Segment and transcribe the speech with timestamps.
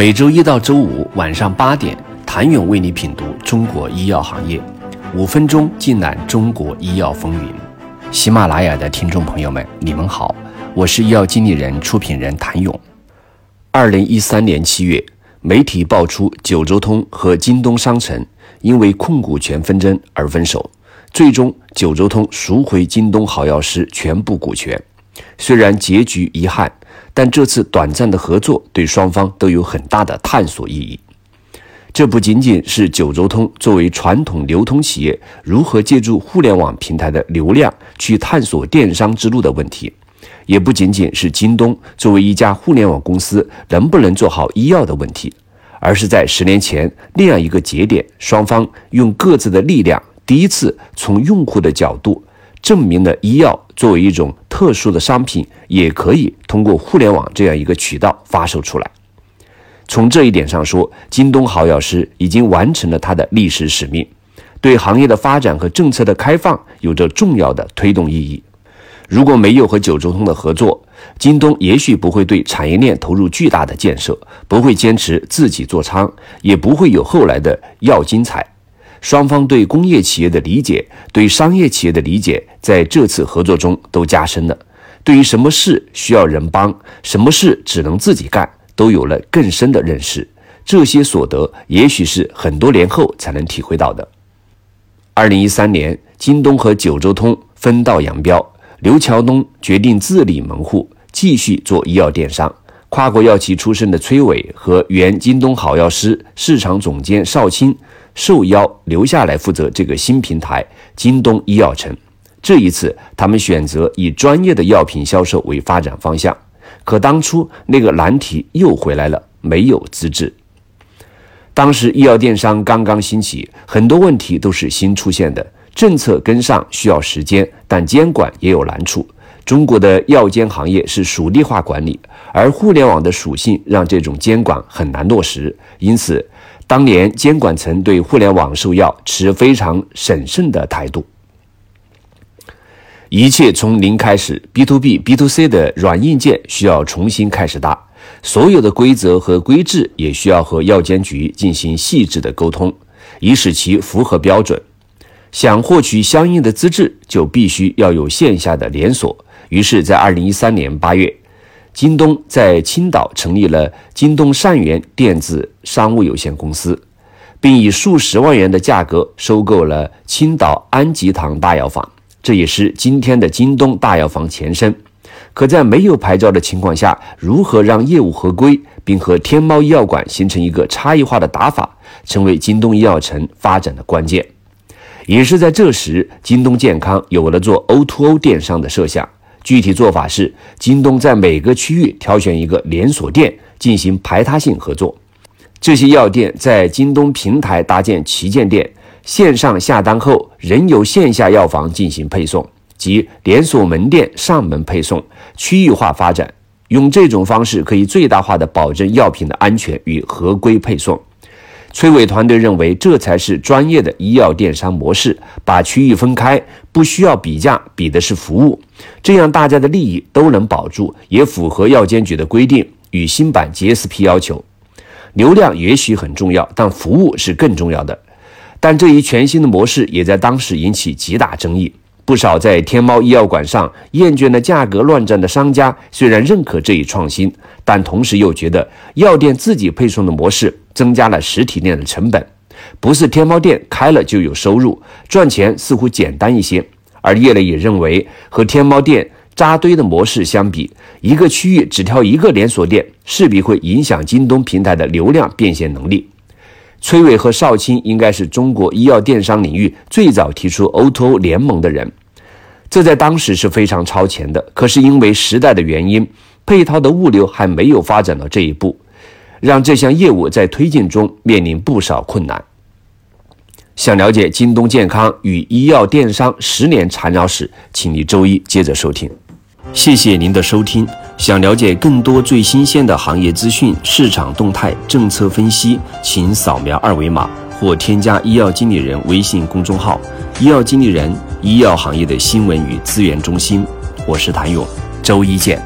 [0.00, 4.58] 每周一到周五晚上八点，谭勇为你品读中国医药行业，
[5.14, 7.52] 五分钟尽览中国医药风云。
[8.10, 10.34] 喜马拉雅的听众朋友们，你们好，
[10.72, 12.80] 我是医药经理人、出品人谭勇。
[13.72, 15.04] 二零一三年七月，
[15.42, 18.24] 媒体爆出九州通和京东商城
[18.62, 20.70] 因为控股权纷争而分手，
[21.12, 24.82] 最终九州通赎回京东好药师全部股权。
[25.36, 26.72] 虽然结局遗憾。
[27.22, 30.98] 但这次短暂的合作对双方都有很大的探索意义。
[31.92, 39.92] 这不仅仅是九州通作为传统流通企业如何借助互联网平台的流量去探索电商之路的问题，
[40.46, 45.30] 也不仅仅是京东作为一家互联网公司能不能做好医药的问题，
[45.78, 52.24] 而是在十年前那样一个节点，双方用各自的力量，第一次从用户的角度
[52.70, 54.32] 证明了医药作为一种。
[54.48, 58.90] 特殊的商品也可以通过互联网这样一个渠道发售出来。
[59.88, 64.06] 从这一点上说，京东好药师已经完成了它的历史使命，
[64.60, 68.42] 对行业的发展和政策的开放有着重要的推动意义。
[69.08, 70.84] 如果没有和九州通的合作，
[71.18, 78.46] 京东也许不会对产业链投入巨大的建设，不会坚持自己做仓，也不会有后来的药精彩。
[79.00, 84.58] 双方对工业企业的理解，对商业企业的理解，在这次合作中都加深了。
[85.02, 90.28] 对于什么事需要人帮，什么事只能自己干，都有了更深的认识。
[90.64, 94.06] 这些所得，也许是很多年后才能体会到的。
[95.14, 102.54] 二零一三年，京东和九州通分道扬镳，刘强东决定自立门户，继续做医药电商。
[102.90, 107.76] 跨国药企出身的崔伟和原京东好药师市场总监邵青。
[108.14, 110.64] 受邀留下来负责这个新平台——
[110.96, 111.96] 京东医药城。
[112.42, 116.34] 这一次，他们选择以专业的药品销售为发展方向。
[116.84, 120.32] 可当初那个难题又回来了：没有资质。
[121.52, 129.06] 当时医药电商刚刚兴起，很多问题都是新出现的，政策跟上需要时间，但监管也有难处。
[129.44, 132.00] 中国的药监行业是属地化管理，
[132.32, 136.26] 而互联网的属性让这种监管很难落实，因此。
[136.70, 141.04] 当年监管层对互联网售药持非常审慎的态度，
[143.08, 147.76] 一切从零开始，B to B、B to C 的软硬件需要重新开始搭，
[148.22, 152.72] 所有的规则和规制也需要和药监局进行细致的沟通，
[153.18, 154.62] 以使其符合标准。
[155.32, 159.24] 想获取相应的资质，就必须要有线下的连锁。
[159.48, 161.16] 于是，在二零一三年八月。
[161.72, 166.80] 京东在青岛成立了京东善源电子商务有限公司，
[167.40, 171.88] 并以数十万元的价格收购了青岛安吉堂大药房，
[172.22, 174.74] 这也是今天的京东大药房前身。
[175.32, 184.26] 可在没有牌照的情况下，如何让业务合规，并和天猫医药馆形成一个差异化的打法，成为京东医药城发展的关键。
[185.06, 189.08] 也是在这时，京东健康有了做 O2O 电商的设想。
[189.42, 194.94] 具体做法是，京东在每个区域挑选一个连锁店进行排他性合作，
[195.60, 198.70] 这些药店在京东平台搭建旗舰店，
[199.02, 202.46] 线上下单后仍由线下药房进行配送，
[202.76, 205.02] 即连锁门店上门配送，
[205.36, 206.32] 区域化发展。
[206.68, 211.00] 用这种方式可以最大化的保证药品的安全与合规配送。
[211.72, 215.16] 崔伟团队认为，这才是专业的医药电商模式。
[215.44, 216.40] 把区域分开，
[216.72, 218.60] 不需要比价，比的是服务，
[219.02, 224.44] 这样大家的利益都能保住，也符合药监局的规定与新版 GSP 要求。
[225.14, 227.98] 流量也许很重要，但服务是更重要的。
[228.58, 231.72] 但这一全新的模式也在当时引起极大争议。
[232.10, 237.32] 不少在天猫医药馆上厌倦了价格乱战的商家，虽然认可这一创新，
[237.64, 242.26] 但同时又觉得药店自己配送的模式增加了实体店的成本，
[242.80, 246.66] 不是天猫店开了就有收入，赚钱似乎简单一些。
[247.00, 250.68] 而业内也认为，和天猫店扎堆的模式相比，
[251.02, 256.08] 一个区域只挑一个连锁店，势必会影响京东平台的流量变现能力。
[256.80, 261.92] 崔伟和邵青应该是中国医药电商领域最早提出 O2O 联盟的人。
[262.70, 266.08] 这在当时是非常超前的，可是因为时代的原因，
[266.46, 268.78] 配套的物流还没有发展到这一步，
[269.40, 272.42] 让这项业务在推进中面临不少困难。
[273.74, 279.10] 想了解京东健康与医药电商十年缠绕史，请你周一接着收听。
[279.72, 280.86] 谢谢您的收听。
[281.16, 287.28] 想了解更多最新鲜的行业资讯、市场动态、政策分析，请扫描二维码
[287.58, 290.00] 或添加医药经理人微信公众号
[290.38, 291.12] “医药经理人”。
[291.42, 293.66] 医药行业的新闻与资源中心，
[294.06, 294.66] 我是谭勇，
[295.02, 295.59] 周一见。